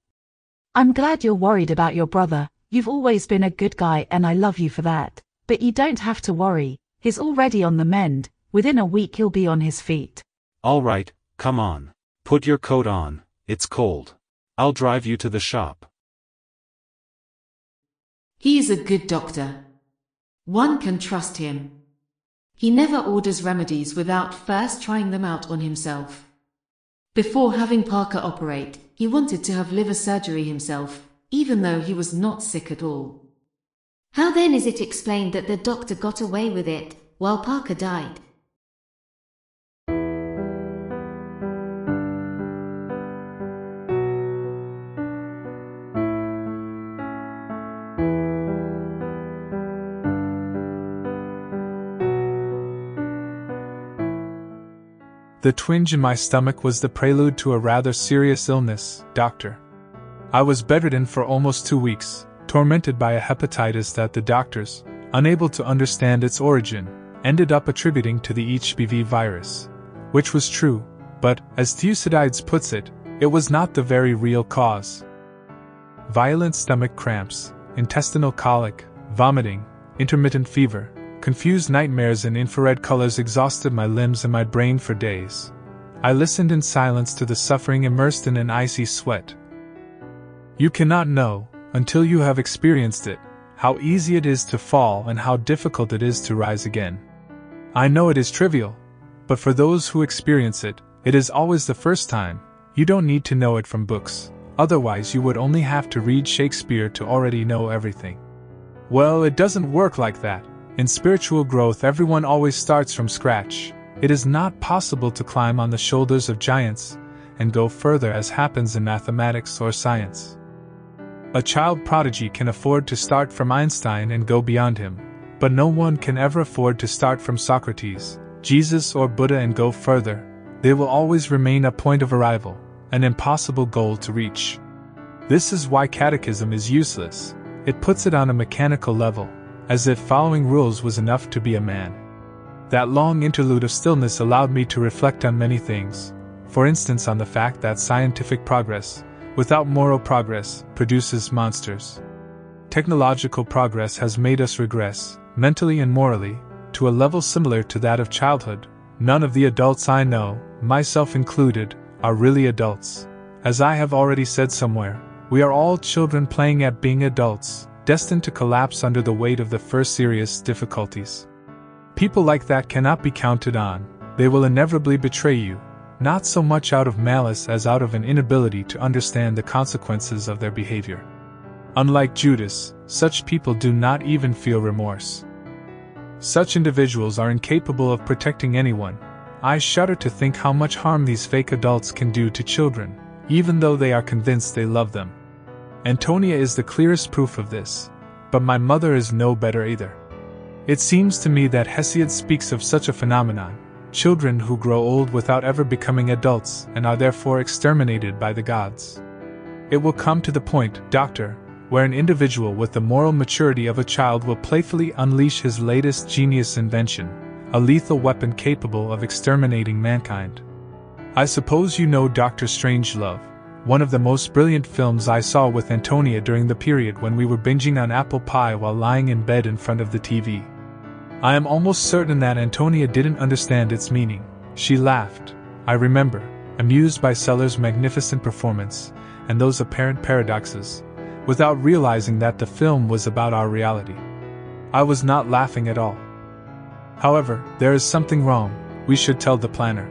I'm 0.76 0.92
glad 0.92 1.24
you're 1.24 1.34
worried 1.34 1.72
about 1.72 1.96
your 1.96 2.06
brother, 2.06 2.48
you've 2.70 2.88
always 2.88 3.26
been 3.26 3.42
a 3.42 3.50
good 3.50 3.76
guy 3.76 4.06
and 4.12 4.24
I 4.24 4.34
love 4.34 4.60
you 4.60 4.70
for 4.70 4.82
that. 4.82 5.20
But 5.48 5.60
you 5.60 5.72
don't 5.72 5.98
have 5.98 6.22
to 6.22 6.32
worry, 6.32 6.78
he's 7.04 7.18
already 7.18 7.62
on 7.62 7.76
the 7.76 7.84
mend, 7.84 8.30
within 8.50 8.78
a 8.78 8.86
week 8.86 9.16
he'll 9.16 9.28
be 9.28 9.46
on 9.46 9.60
his 9.60 9.78
feet. 9.82 10.22
Alright, 10.64 11.12
come 11.36 11.60
on. 11.60 11.92
Put 12.24 12.46
your 12.46 12.56
coat 12.56 12.86
on, 12.86 13.22
it's 13.46 13.66
cold. 13.66 14.14
I'll 14.56 14.72
drive 14.72 15.04
you 15.04 15.18
to 15.18 15.28
the 15.28 15.38
shop. 15.38 15.84
He 18.38 18.58
is 18.58 18.70
a 18.70 18.82
good 18.82 19.06
doctor. 19.06 19.66
One 20.46 20.78
can 20.78 20.98
trust 20.98 21.36
him. 21.36 21.72
He 22.56 22.70
never 22.70 22.96
orders 22.96 23.42
remedies 23.42 23.94
without 23.94 24.32
first 24.32 24.82
trying 24.82 25.10
them 25.10 25.26
out 25.26 25.50
on 25.50 25.60
himself. 25.60 26.26
Before 27.14 27.52
having 27.54 27.82
Parker 27.82 28.20
operate, 28.22 28.78
he 28.94 29.06
wanted 29.06 29.44
to 29.44 29.52
have 29.52 29.72
liver 29.72 29.94
surgery 29.94 30.44
himself, 30.44 31.06
even 31.30 31.60
though 31.60 31.80
he 31.80 31.92
was 31.92 32.14
not 32.14 32.42
sick 32.42 32.70
at 32.70 32.82
all. 32.82 33.23
How 34.14 34.30
then 34.30 34.54
is 34.54 34.64
it 34.64 34.80
explained 34.80 35.32
that 35.32 35.48
the 35.48 35.56
doctor 35.56 35.96
got 35.96 36.20
away 36.20 36.48
with 36.48 36.68
it, 36.68 36.94
while 37.18 37.38
Parker 37.38 37.74
died? 37.74 38.20
The 55.42 55.52
twinge 55.52 55.92
in 55.92 55.98
my 55.98 56.14
stomach 56.14 56.62
was 56.62 56.80
the 56.80 56.88
prelude 56.88 57.36
to 57.38 57.52
a 57.52 57.58
rather 57.58 57.92
serious 57.92 58.48
illness, 58.48 59.04
doctor. 59.12 59.58
I 60.32 60.42
was 60.42 60.62
bedridden 60.62 61.04
for 61.04 61.24
almost 61.24 61.66
two 61.66 61.78
weeks, 61.78 62.26
tormented 62.54 62.96
by 62.96 63.14
a 63.14 63.20
hepatitis 63.20 63.92
that 63.92 64.12
the 64.12 64.22
doctors, 64.22 64.84
unable 65.14 65.48
to 65.48 65.64
understand 65.64 66.22
its 66.22 66.40
origin, 66.40 66.88
ended 67.24 67.50
up 67.50 67.66
attributing 67.66 68.20
to 68.20 68.32
the 68.32 68.54
HBV 68.60 69.02
virus. 69.02 69.68
Which 70.12 70.32
was 70.32 70.48
true, 70.48 70.84
but, 71.20 71.40
as 71.56 71.72
Thucydides 71.72 72.40
puts 72.40 72.72
it, 72.72 72.92
it 73.18 73.26
was 73.26 73.50
not 73.50 73.74
the 73.74 73.82
very 73.82 74.14
real 74.14 74.44
cause. 74.44 75.04
Violent 76.10 76.54
stomach 76.54 76.94
cramps, 76.94 77.52
intestinal 77.76 78.30
colic, 78.30 78.86
vomiting, 79.14 79.64
intermittent 79.98 80.46
fever, 80.46 80.92
Confused 81.22 81.70
nightmares 81.70 82.24
and 82.24 82.36
infrared 82.36 82.82
colors 82.82 83.18
exhausted 83.18 83.72
my 83.72 83.86
limbs 83.86 84.24
and 84.24 84.30
my 84.30 84.44
brain 84.44 84.78
for 84.78 84.94
days. 84.94 85.52
I 86.04 86.12
listened 86.12 86.52
in 86.52 86.62
silence 86.62 87.14
to 87.14 87.24
the 87.24 87.34
suffering 87.34 87.82
immersed 87.84 88.26
in 88.28 88.36
an 88.36 88.50
icy 88.50 88.84
sweat. 88.84 89.34
You 90.58 90.68
cannot 90.68 91.08
know, 91.08 91.48
until 91.74 92.04
you 92.04 92.20
have 92.20 92.38
experienced 92.38 93.06
it, 93.06 93.18
how 93.56 93.78
easy 93.78 94.16
it 94.16 94.26
is 94.26 94.44
to 94.44 94.58
fall 94.58 95.08
and 95.08 95.18
how 95.18 95.36
difficult 95.36 95.92
it 95.92 96.02
is 96.02 96.20
to 96.22 96.34
rise 96.34 96.66
again. 96.66 96.98
I 97.74 97.88
know 97.88 98.08
it 98.08 98.18
is 98.18 98.30
trivial, 98.30 98.74
but 99.26 99.38
for 99.38 99.52
those 99.52 99.88
who 99.88 100.02
experience 100.02 100.64
it, 100.64 100.80
it 101.04 101.14
is 101.14 101.30
always 101.30 101.66
the 101.66 101.74
first 101.74 102.08
time. 102.08 102.40
You 102.74 102.84
don't 102.84 103.06
need 103.06 103.24
to 103.26 103.34
know 103.34 103.58
it 103.58 103.66
from 103.66 103.86
books, 103.86 104.32
otherwise, 104.58 105.14
you 105.14 105.22
would 105.22 105.36
only 105.36 105.60
have 105.60 105.88
to 105.90 106.00
read 106.00 106.26
Shakespeare 106.26 106.88
to 106.90 107.04
already 107.04 107.44
know 107.44 107.68
everything. 107.68 108.18
Well, 108.90 109.24
it 109.24 109.36
doesn't 109.36 109.70
work 109.70 109.98
like 109.98 110.20
that, 110.22 110.44
In 110.76 110.88
spiritual 110.88 111.44
growth, 111.44 111.84
everyone 111.84 112.24
always 112.24 112.56
starts 112.56 112.92
from 112.92 113.08
scratch. 113.08 113.72
It 114.02 114.10
is 114.10 114.26
not 114.26 114.58
possible 114.58 115.08
to 115.12 115.22
climb 115.22 115.60
on 115.60 115.70
the 115.70 115.78
shoulders 115.78 116.28
of 116.28 116.40
giants 116.40 116.98
and 117.38 117.52
go 117.52 117.68
further 117.68 118.12
as 118.12 118.28
happens 118.28 118.74
in 118.74 118.82
mathematics 118.82 119.60
or 119.60 119.70
science. 119.70 120.36
A 121.36 121.42
child 121.42 121.84
prodigy 121.84 122.28
can 122.28 122.46
afford 122.46 122.86
to 122.86 122.94
start 122.94 123.32
from 123.32 123.50
Einstein 123.50 124.12
and 124.12 124.24
go 124.24 124.40
beyond 124.40 124.78
him, 124.78 125.00
but 125.40 125.50
no 125.50 125.66
one 125.66 125.96
can 125.96 126.16
ever 126.16 126.38
afford 126.38 126.78
to 126.78 126.86
start 126.86 127.20
from 127.20 127.36
Socrates, 127.36 128.20
Jesus, 128.40 128.94
or 128.94 129.08
Buddha 129.08 129.38
and 129.38 129.52
go 129.52 129.72
further. 129.72 130.24
They 130.62 130.74
will 130.74 130.86
always 130.86 131.32
remain 131.32 131.64
a 131.64 131.72
point 131.72 132.02
of 132.02 132.12
arrival, 132.12 132.56
an 132.92 133.02
impossible 133.02 133.66
goal 133.66 133.96
to 133.96 134.12
reach. 134.12 134.60
This 135.26 135.52
is 135.52 135.66
why 135.66 135.88
catechism 135.88 136.52
is 136.52 136.70
useless. 136.70 137.34
It 137.66 137.80
puts 137.80 138.06
it 138.06 138.14
on 138.14 138.30
a 138.30 138.34
mechanical 138.34 138.94
level, 138.94 139.28
as 139.68 139.88
if 139.88 139.98
following 139.98 140.46
rules 140.46 140.84
was 140.84 140.98
enough 140.98 141.30
to 141.30 141.40
be 141.40 141.56
a 141.56 141.60
man. 141.60 141.92
That 142.68 142.90
long 142.90 143.24
interlude 143.24 143.64
of 143.64 143.72
stillness 143.72 144.20
allowed 144.20 144.52
me 144.52 144.64
to 144.66 144.78
reflect 144.78 145.24
on 145.24 145.36
many 145.36 145.58
things, 145.58 146.14
for 146.46 146.64
instance, 146.64 147.08
on 147.08 147.18
the 147.18 147.26
fact 147.26 147.60
that 147.62 147.80
scientific 147.80 148.44
progress, 148.44 149.02
without 149.36 149.66
moral 149.66 149.98
progress, 149.98 150.64
produces 150.74 151.32
monsters. 151.32 152.00
Technological 152.70 153.44
progress 153.44 153.96
has 153.96 154.18
made 154.18 154.40
us 154.40 154.58
regress, 154.58 155.18
mentally 155.36 155.80
and 155.80 155.92
morally, 155.92 156.38
to 156.72 156.88
a 156.88 156.90
level 156.90 157.20
similar 157.22 157.62
to 157.62 157.78
that 157.78 158.00
of 158.00 158.10
childhood. 158.10 158.66
None 158.98 159.22
of 159.22 159.32
the 159.32 159.46
adults 159.46 159.88
I 159.88 160.04
know, 160.04 160.40
myself 160.62 161.14
included, 161.14 161.74
are 162.02 162.14
really 162.14 162.46
adults. 162.46 163.08
As 163.44 163.60
I 163.60 163.74
have 163.74 163.94
already 163.94 164.24
said 164.24 164.50
somewhere, 164.50 165.00
we 165.30 165.42
are 165.42 165.52
all 165.52 165.76
children 165.78 166.26
playing 166.26 166.64
at 166.64 166.80
being 166.80 167.04
adults, 167.04 167.68
destined 167.84 168.22
to 168.24 168.30
collapse 168.30 168.84
under 168.84 169.02
the 169.02 169.12
weight 169.12 169.40
of 169.40 169.50
the 169.50 169.58
first 169.58 169.94
serious 169.94 170.40
difficulties. 170.40 171.26
People 171.96 172.22
like 172.22 172.46
that 172.46 172.68
cannot 172.68 173.02
be 173.02 173.10
counted 173.10 173.56
on, 173.56 173.86
they 174.16 174.28
will 174.28 174.44
inevitably 174.44 174.96
betray 174.96 175.34
you, 175.34 175.60
not 176.04 176.26
so 176.26 176.42
much 176.42 176.74
out 176.74 176.86
of 176.86 176.98
malice 176.98 177.48
as 177.48 177.66
out 177.66 177.80
of 177.80 177.94
an 177.94 178.04
inability 178.04 178.62
to 178.62 178.78
understand 178.78 179.36
the 179.36 179.42
consequences 179.42 180.28
of 180.28 180.38
their 180.38 180.50
behavior. 180.50 181.02
Unlike 181.76 182.14
Judas, 182.14 182.74
such 182.84 183.24
people 183.24 183.54
do 183.54 183.72
not 183.72 184.02
even 184.02 184.34
feel 184.34 184.60
remorse. 184.60 185.24
Such 186.18 186.56
individuals 186.56 187.18
are 187.18 187.30
incapable 187.30 187.90
of 187.90 188.04
protecting 188.04 188.58
anyone. 188.58 188.98
I 189.42 189.56
shudder 189.56 189.94
to 189.94 190.10
think 190.10 190.36
how 190.36 190.52
much 190.52 190.76
harm 190.76 191.06
these 191.06 191.24
fake 191.24 191.52
adults 191.52 191.90
can 191.90 192.12
do 192.12 192.28
to 192.28 192.42
children, 192.42 193.00
even 193.30 193.58
though 193.58 193.74
they 193.74 193.94
are 193.94 194.02
convinced 194.02 194.54
they 194.54 194.66
love 194.66 194.92
them. 194.92 195.10
Antonia 195.86 196.36
is 196.36 196.54
the 196.54 196.62
clearest 196.62 197.12
proof 197.12 197.38
of 197.38 197.48
this, 197.48 197.90
but 198.30 198.42
my 198.42 198.58
mother 198.58 198.94
is 198.94 199.14
no 199.14 199.34
better 199.34 199.64
either. 199.64 199.96
It 200.66 200.80
seems 200.80 201.18
to 201.20 201.30
me 201.30 201.46
that 201.48 201.66
Hesiod 201.66 202.10
speaks 202.10 202.52
of 202.52 202.62
such 202.62 202.88
a 202.88 202.92
phenomenon 202.92 203.58
children 203.94 204.38
who 204.38 204.58
grow 204.58 204.82
old 204.82 205.08
without 205.10 205.44
ever 205.44 205.64
becoming 205.64 206.10
adults 206.10 206.66
and 206.74 206.84
are 206.86 206.96
therefore 206.96 207.40
exterminated 207.40 208.18
by 208.18 208.32
the 208.32 208.42
gods. 208.42 209.00
It 209.70 209.78
will 209.78 209.92
come 209.92 210.20
to 210.22 210.32
the 210.32 210.40
point, 210.40 210.82
Doctor, 210.90 211.38
where 211.70 211.84
an 211.84 211.94
individual 211.94 212.52
with 212.52 212.72
the 212.72 212.80
moral 212.80 213.12
maturity 213.12 213.66
of 213.66 213.78
a 213.78 213.84
child 213.84 214.24
will 214.24 214.36
playfully 214.36 214.92
unleash 214.96 215.40
his 215.40 215.60
latest 215.60 216.08
genius 216.08 216.58
invention, 216.58 217.08
a 217.52 217.60
lethal 217.60 217.98
weapon 217.98 218.34
capable 218.34 218.92
of 218.92 219.02
exterminating 219.02 219.80
mankind. 219.80 220.42
I 221.16 221.24
suppose 221.24 221.78
you 221.78 221.86
know 221.86 222.08
Doctor 222.08 222.46
Strangelove 222.46 223.20
one 223.64 223.80
of 223.80 223.90
the 223.90 223.98
most 223.98 224.34
brilliant 224.34 224.66
films 224.66 225.08
I 225.08 225.20
saw 225.20 225.48
with 225.48 225.70
Antonia 225.70 226.20
during 226.20 226.46
the 226.46 226.54
period 226.54 227.00
when 227.00 227.16
we 227.16 227.24
were 227.24 227.38
binging 227.38 227.80
on 227.80 227.90
apple 227.90 228.20
pie 228.20 228.54
while 228.54 228.74
lying 228.74 229.08
in 229.08 229.24
bed 229.24 229.46
in 229.46 229.56
front 229.56 229.80
of 229.80 229.90
the 229.90 229.98
TV. 229.98 230.44
I 231.24 231.36
am 231.36 231.46
almost 231.46 231.84
certain 231.84 232.18
that 232.18 232.36
Antonia 232.36 232.86
didn't 232.86 233.18
understand 233.18 233.72
its 233.72 233.90
meaning. 233.90 234.22
She 234.56 234.76
laughed, 234.76 235.34
I 235.66 235.72
remember, 235.72 236.22
amused 236.58 237.00
by 237.00 237.14
Sellers' 237.14 237.58
magnificent 237.58 238.22
performance 238.22 238.92
and 239.30 239.40
those 239.40 239.62
apparent 239.62 240.02
paradoxes, 240.02 240.82
without 241.26 241.64
realizing 241.64 242.18
that 242.18 242.38
the 242.38 242.44
film 242.44 242.90
was 242.90 243.06
about 243.06 243.32
our 243.32 243.48
reality. 243.48 243.94
I 244.74 244.82
was 244.82 245.02
not 245.02 245.30
laughing 245.30 245.70
at 245.70 245.78
all. 245.78 245.96
However, 246.98 247.42
there 247.58 247.72
is 247.72 247.82
something 247.82 248.22
wrong, 248.22 248.54
we 248.86 248.94
should 248.94 249.18
tell 249.18 249.38
the 249.38 249.48
planner. 249.48 249.88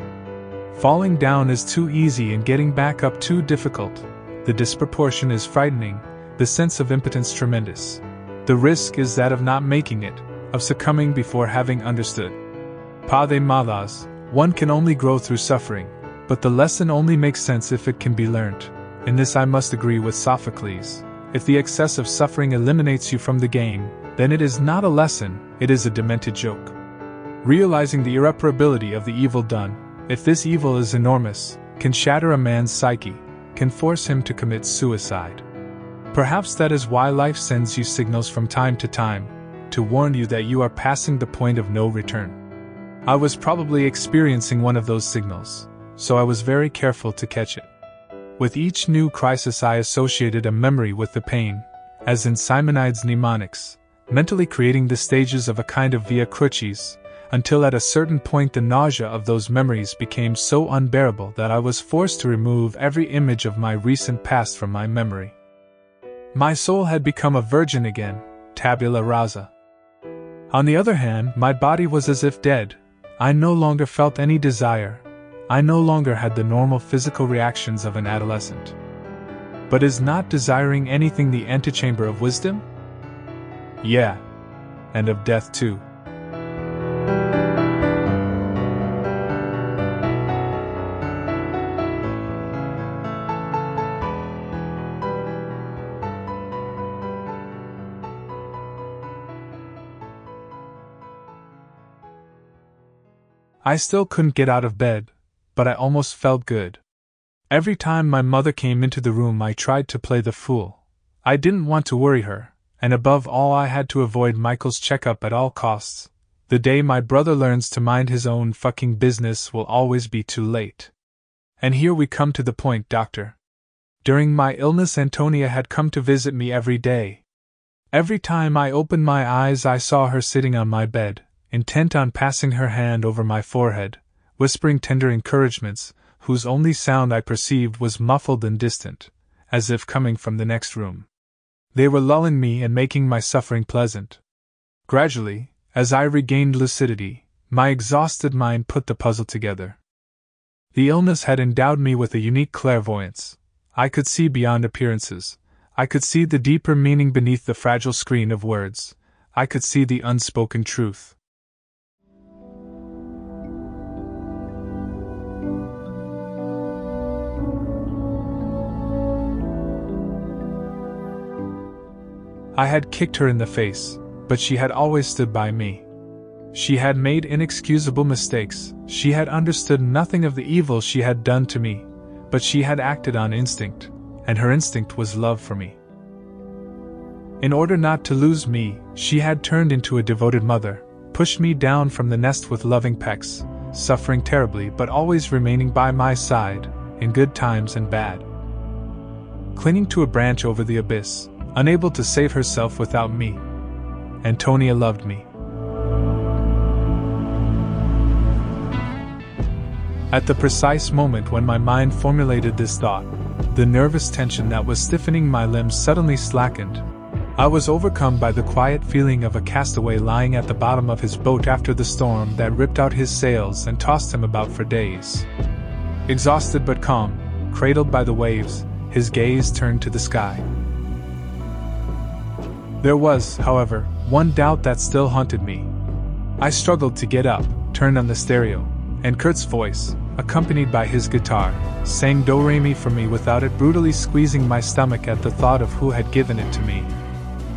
Falling 0.75 1.17
down 1.17 1.49
is 1.49 1.65
too 1.65 1.89
easy 1.89 2.35
and 2.35 2.45
getting 2.45 2.71
back 2.71 3.03
up 3.03 3.19
too 3.19 3.41
difficult. 3.41 4.05
The 4.45 4.53
disproportion 4.53 5.31
is 5.31 5.47
frightening, 5.47 5.99
the 6.37 6.45
sense 6.45 6.79
of 6.79 6.91
impotence 6.91 7.33
tremendous. 7.33 8.01
The 8.45 8.55
risk 8.55 8.99
is 8.99 9.15
that 9.15 9.31
of 9.31 9.41
not 9.41 9.63
making 9.63 10.03
it, 10.03 10.21
of 10.53 10.63
succumbing 10.63 11.13
before 11.13 11.47
having 11.47 11.81
understood. 11.83 12.31
Pathei 13.07 13.41
mathos, 13.41 14.07
one 14.31 14.51
can 14.51 14.71
only 14.71 14.95
grow 14.95 15.19
through 15.19 15.37
suffering, 15.37 15.87
but 16.27 16.41
the 16.41 16.49
lesson 16.49 16.89
only 16.89 17.17
makes 17.17 17.41
sense 17.41 17.71
if 17.71 17.87
it 17.87 17.99
can 17.99 18.13
be 18.13 18.27
learnt. 18.27 18.71
In 19.07 19.15
this 19.15 19.35
I 19.35 19.45
must 19.45 19.73
agree 19.73 19.99
with 19.99 20.15
Sophocles. 20.15 21.03
If 21.33 21.45
the 21.45 21.57
excess 21.57 21.97
of 21.97 22.07
suffering 22.07 22.53
eliminates 22.53 23.11
you 23.11 23.19
from 23.19 23.39
the 23.39 23.47
game, 23.47 23.89
then 24.15 24.31
it 24.31 24.41
is 24.41 24.59
not 24.59 24.83
a 24.83 24.87
lesson, 24.89 25.39
it 25.59 25.69
is 25.69 25.85
a 25.85 25.89
demented 25.89 26.35
joke. 26.35 26.71
Realizing 27.43 28.03
the 28.03 28.15
irreparability 28.15 28.95
of 28.95 29.03
the 29.03 29.13
evil 29.13 29.41
done, 29.41 29.75
if 30.07 30.23
this 30.23 30.45
evil 30.45 30.77
is 30.77 30.93
enormous, 30.93 31.57
can 31.79 31.91
shatter 31.91 32.31
a 32.31 32.37
man's 32.37 32.71
psyche, 32.71 33.15
can 33.55 33.69
force 33.69 34.05
him 34.05 34.21
to 34.23 34.33
commit 34.33 34.65
suicide. 34.65 35.43
Perhaps 36.13 36.55
that 36.55 36.71
is 36.71 36.87
why 36.87 37.09
life 37.09 37.37
sends 37.37 37.77
you 37.77 37.83
signals 37.83 38.29
from 38.29 38.47
time 38.47 38.77
to 38.77 38.87
time, 38.87 39.27
to 39.73 39.83
warn 39.83 40.13
you 40.13 40.25
that 40.27 40.45
you 40.45 40.61
are 40.61 40.69
passing 40.69 41.17
the 41.17 41.27
point 41.27 41.57
of 41.57 41.69
no 41.69 41.87
return. 41.87 42.31
I 43.07 43.15
was 43.15 43.35
probably 43.35 43.83
experiencing 43.83 44.61
one 44.61 44.77
of 44.77 44.85
those 44.85 45.03
signals, 45.03 45.67
so 45.95 46.15
I 46.15 46.23
was 46.23 46.41
very 46.41 46.69
careful 46.69 47.11
to 47.11 47.27
catch 47.27 47.57
it. 47.57 47.65
With 48.39 48.55
each 48.55 48.87
new 48.87 49.09
crisis, 49.09 49.63
I 49.63 49.77
associated 49.77 50.45
a 50.45 50.51
memory 50.51 50.93
with 50.93 51.11
the 51.13 51.21
pain, 51.21 51.63
as 52.05 52.25
in 52.25 52.35
Simonides' 52.35 53.03
mnemonics, 53.03 53.77
mentally 54.11 54.45
creating 54.45 54.87
the 54.87 54.95
stages 54.95 55.47
of 55.47 55.59
a 55.59 55.63
kind 55.63 55.93
of 55.93 56.07
via 56.07 56.25
crucis, 56.25 56.97
until 57.31 57.65
at 57.65 57.73
a 57.73 57.79
certain 57.79 58.19
point 58.19 58.53
the 58.53 58.61
nausea 58.61 59.07
of 59.07 59.25
those 59.25 59.49
memories 59.49 59.95
became 59.95 60.35
so 60.35 60.69
unbearable 60.69 61.33
that 61.35 61.49
I 61.49 61.57
was 61.57 61.81
forced 61.81 62.21
to 62.21 62.27
remove 62.27 62.75
every 62.75 63.05
image 63.05 63.45
of 63.45 63.57
my 63.57 63.73
recent 63.73 64.23
past 64.23 64.57
from 64.57 64.71
my 64.71 64.85
memory. 64.85 65.33
My 66.35 66.53
soul 66.53 66.85
had 66.85 67.03
become 67.03 67.35
a 67.35 67.41
virgin 67.41 67.87
again, 67.87 68.21
tabula 68.55 69.01
rasa. 69.01 69.49
On 70.53 70.65
the 70.65 70.77
other 70.77 70.93
hand, 70.93 71.33
my 71.35 71.51
body 71.51 71.87
was 71.87 72.07
as 72.09 72.23
if 72.23 72.39
dead. 72.39 72.75
I 73.19 73.31
no 73.31 73.53
longer 73.53 73.87
felt 73.87 74.19
any 74.19 74.37
desire. 74.37 74.99
I 75.49 75.61
no 75.61 75.79
longer 75.81 76.13
had 76.13 76.35
the 76.35 76.43
normal 76.43 76.77
physical 76.77 77.25
reactions 77.25 77.85
of 77.85 77.95
an 77.95 78.05
adolescent. 78.05 78.75
But 79.71 79.81
is 79.81 79.99
not 79.99 80.29
desiring 80.29 80.87
anything 80.87 81.31
the 81.31 81.47
antechamber 81.47 82.05
of 82.05 82.21
wisdom? 82.21 82.61
Yeah. 83.83 84.15
And 84.93 85.09
of 85.09 85.23
death 85.23 85.51
too. 85.51 85.79
I 103.73 103.77
still 103.77 104.05
couldn't 104.05 104.35
get 104.35 104.49
out 104.49 104.63
of 104.63 104.77
bed, 104.77 105.09
but 105.55 105.67
I 105.67 105.73
almost 105.73 106.15
felt 106.15 106.45
good. 106.45 106.77
Every 107.49 107.75
time 107.75 108.07
my 108.07 108.21
mother 108.21 108.51
came 108.51 108.83
into 108.83 109.01
the 109.01 109.11
room, 109.11 109.41
I 109.41 109.53
tried 109.53 109.87
to 109.87 109.97
play 109.97 110.21
the 110.21 110.31
fool. 110.31 110.83
I 111.25 111.37
didn't 111.37 111.65
want 111.65 111.87
to 111.87 111.97
worry 111.97 112.21
her, 112.21 112.53
and 112.79 112.93
above 112.93 113.27
all, 113.27 113.51
I 113.51 113.65
had 113.65 113.89
to 113.89 114.03
avoid 114.03 114.35
Michael's 114.37 114.77
checkup 114.79 115.23
at 115.23 115.33
all 115.33 115.49
costs. 115.49 116.11
The 116.49 116.59
day 116.59 116.83
my 116.83 117.01
brother 117.01 117.33
learns 117.33 117.67
to 117.71 117.81
mind 117.81 118.09
his 118.09 118.27
own 118.27 118.53
fucking 118.53 118.97
business 118.97 119.51
will 119.51 119.65
always 119.65 120.07
be 120.07 120.21
too 120.21 120.45
late. 120.45 120.91
And 121.59 121.73
here 121.73 121.95
we 121.95 122.05
come 122.05 122.31
to 122.33 122.43
the 122.43 122.53
point, 122.53 122.87
Doctor. 122.89 123.39
During 124.03 124.35
my 124.35 124.53
illness, 124.53 124.99
Antonia 124.99 125.49
had 125.49 125.67
come 125.69 125.89
to 125.89 125.99
visit 125.99 126.35
me 126.35 126.51
every 126.51 126.77
day. 126.77 127.23
Every 127.91 128.19
time 128.19 128.55
I 128.55 128.69
opened 128.69 129.03
my 129.03 129.27
eyes, 129.27 129.65
I 129.65 129.79
saw 129.79 130.09
her 130.09 130.21
sitting 130.21 130.55
on 130.55 130.67
my 130.67 130.85
bed, 130.85 131.23
intent 131.53 131.95
on 131.95 132.09
passing 132.09 132.53
her 132.53 132.69
hand 132.69 133.05
over 133.05 133.23
my 133.23 133.39
forehead, 133.39 133.99
whispering 134.37 134.79
tender 134.79 135.11
encouragements, 135.11 135.93
whose 136.21 136.47
only 136.47 136.73
sound 136.73 137.13
I 137.13 137.21
perceived 137.21 137.77
was 137.77 137.99
muffled 137.99 138.43
and 138.43 138.57
distant, 138.59 139.11
as 139.51 139.69
if 139.69 139.85
coming 139.85 140.15
from 140.15 140.37
the 140.37 140.45
next 140.45 140.75
room. 140.75 141.05
They 141.75 141.87
were 141.87 141.99
lulling 141.99 142.39
me 142.39 142.63
and 142.63 142.73
making 142.73 143.07
my 143.07 143.19
suffering 143.19 143.65
pleasant. 143.65 144.19
Gradually, 144.87 145.51
as 145.75 145.93
I 145.93 146.03
regained 146.03 146.55
lucidity, 146.55 147.27
my 147.51 147.69
exhausted 147.69 148.33
mind 148.33 148.67
put 148.67 148.87
the 148.87 148.95
puzzle 148.95 149.25
together. 149.25 149.77
The 150.73 150.89
illness 150.89 151.25
had 151.25 151.39
endowed 151.39 151.77
me 151.77 151.93
with 151.93 152.15
a 152.15 152.19
unique 152.19 152.51
clairvoyance. 152.51 153.37
I 153.77 153.89
could 153.89 154.07
see 154.07 154.27
beyond 154.27 154.65
appearances. 154.65 155.37
I 155.77 155.85
could 155.85 156.03
see 156.03 156.25
the 156.25 156.39
deeper 156.39 156.73
meaning 156.73 157.11
beneath 157.11 157.45
the 157.45 157.53
fragile 157.53 157.93
screen 157.93 158.31
of 158.31 158.43
words, 158.43 158.95
I 159.35 159.45
could 159.45 159.63
see 159.63 159.83
the 159.83 160.01
unspoken 160.01 160.63
truth. 160.63 161.15
I 172.55 172.67
had 172.67 172.91
kicked 172.91 173.17
her 173.17 173.27
in 173.27 173.37
the 173.37 173.47
face, 173.47 173.97
but 174.27 174.39
she 174.39 174.55
had 174.55 174.71
always 174.71 175.07
stood 175.07 175.33
by 175.33 175.51
me. 175.51 175.83
She 176.53 176.77
had 176.77 176.97
made 176.97 177.25
inexcusable 177.25 178.03
mistakes, 178.03 178.75
she 178.85 179.11
had 179.11 179.27
understood 179.27 179.81
nothing 179.81 180.23
of 180.23 180.35
the 180.35 180.43
evil 180.43 180.79
she 180.79 181.01
had 181.01 181.23
done 181.23 181.47
to 181.47 181.59
me, 181.59 181.83
but 182.29 182.43
she 182.43 182.61
had 182.61 182.79
acted 182.79 183.15
on 183.15 183.33
instinct, 183.33 183.89
and 184.27 184.37
her 184.37 184.51
instinct 184.51 184.97
was 184.97 185.15
love 185.15 185.41
for 185.41 185.55
me. 185.55 185.75
In 187.41 187.51
order 187.51 187.75
not 187.75 188.03
to 188.05 188.13
lose 188.13 188.47
me, 188.47 188.77
she 188.93 189.19
had 189.19 189.43
turned 189.43 189.71
into 189.71 189.97
a 189.97 190.03
devoted 190.03 190.43
mother, 190.43 190.83
pushed 191.11 191.39
me 191.39 191.55
down 191.55 191.89
from 191.89 192.07
the 192.07 192.17
nest 192.17 192.51
with 192.51 192.65
loving 192.65 192.95
pecks, 192.95 193.43
suffering 193.71 194.21
terribly 194.21 194.69
but 194.69 194.89
always 194.89 195.31
remaining 195.31 195.71
by 195.71 195.91
my 195.91 196.13
side, 196.13 196.71
in 197.01 197.11
good 197.11 197.33
times 197.33 197.75
and 197.75 197.89
bad. 197.89 198.23
Clinging 199.55 199.87
to 199.87 200.03
a 200.03 200.07
branch 200.07 200.45
over 200.45 200.63
the 200.63 200.77
abyss, 200.77 201.29
unable 201.55 201.91
to 201.91 202.03
save 202.03 202.31
herself 202.31 202.79
without 202.79 203.13
me, 203.13 203.37
Antonia 204.25 204.73
loved 204.73 205.05
me. 205.05 205.25
At 210.11 210.27
the 210.27 210.35
precise 210.35 210.91
moment 210.91 211.31
when 211.31 211.45
my 211.45 211.57
mind 211.57 211.93
formulated 211.93 212.55
this 212.55 212.77
thought, 212.77 213.05
the 213.55 213.65
nervous 213.65 214.09
tension 214.09 214.47
that 214.49 214.65
was 214.65 214.79
stiffening 214.79 215.27
my 215.27 215.45
limbs 215.45 215.75
suddenly 215.75 216.17
slackened. 216.17 216.81
I 217.35 217.47
was 217.47 217.67
overcome 217.67 218.19
by 218.19 218.31
the 218.31 218.43
quiet 218.43 218.83
feeling 218.83 219.23
of 219.23 219.35
a 219.35 219.41
castaway 219.41 219.97
lying 219.97 220.35
at 220.35 220.47
the 220.47 220.53
bottom 220.53 220.89
of 220.89 221.01
his 221.01 221.17
boat 221.17 221.47
after 221.47 221.73
the 221.73 221.83
storm 221.83 222.35
that 222.35 222.51
ripped 222.53 222.77
out 222.77 222.93
his 222.93 223.09
sails 223.09 223.65
and 223.65 223.79
tossed 223.79 224.13
him 224.13 224.23
about 224.23 224.51
for 224.51 224.63
days. 224.63 225.25
Exhausted 226.07 226.63
but 226.63 226.81
calm, 226.81 227.17
cradled 227.51 227.89
by 227.89 228.03
the 228.03 228.13
waves, 228.13 228.65
his 228.91 229.09
gaze 229.09 229.51
turned 229.51 229.81
to 229.81 229.89
the 229.89 229.97
sky. 229.97 230.43
There 232.83 232.97
was, 232.97 233.37
however, 233.37 233.83
one 234.09 234.31
doubt 234.31 234.61
that 234.63 234.77
still 234.77 235.07
haunted 235.07 235.41
me. 235.41 235.65
I 236.41 236.49
struggled 236.49 236.97
to 236.97 237.05
get 237.05 237.25
up, 237.25 237.45
turned 237.73 237.97
on 237.97 238.07
the 238.07 238.13
stereo, 238.13 238.67
and 239.03 239.17
Kurt's 239.17 239.45
voice, 239.45 239.95
accompanied 240.17 240.69
by 240.69 240.85
his 240.85 241.07
guitar, 241.07 241.55
sang 241.85 242.23
Do 242.23 242.41
Re 242.41 242.59
Mi 242.59 242.73
for 242.73 242.89
me 242.89 243.07
without 243.07 243.41
it 243.41 243.57
brutally 243.57 243.93
squeezing 243.93 244.45
my 244.45 244.59
stomach 244.59 245.07
at 245.07 245.21
the 245.21 245.31
thought 245.31 245.61
of 245.61 245.71
who 245.71 245.91
had 245.91 246.11
given 246.11 246.37
it 246.37 246.51
to 246.51 246.61
me. 246.63 246.83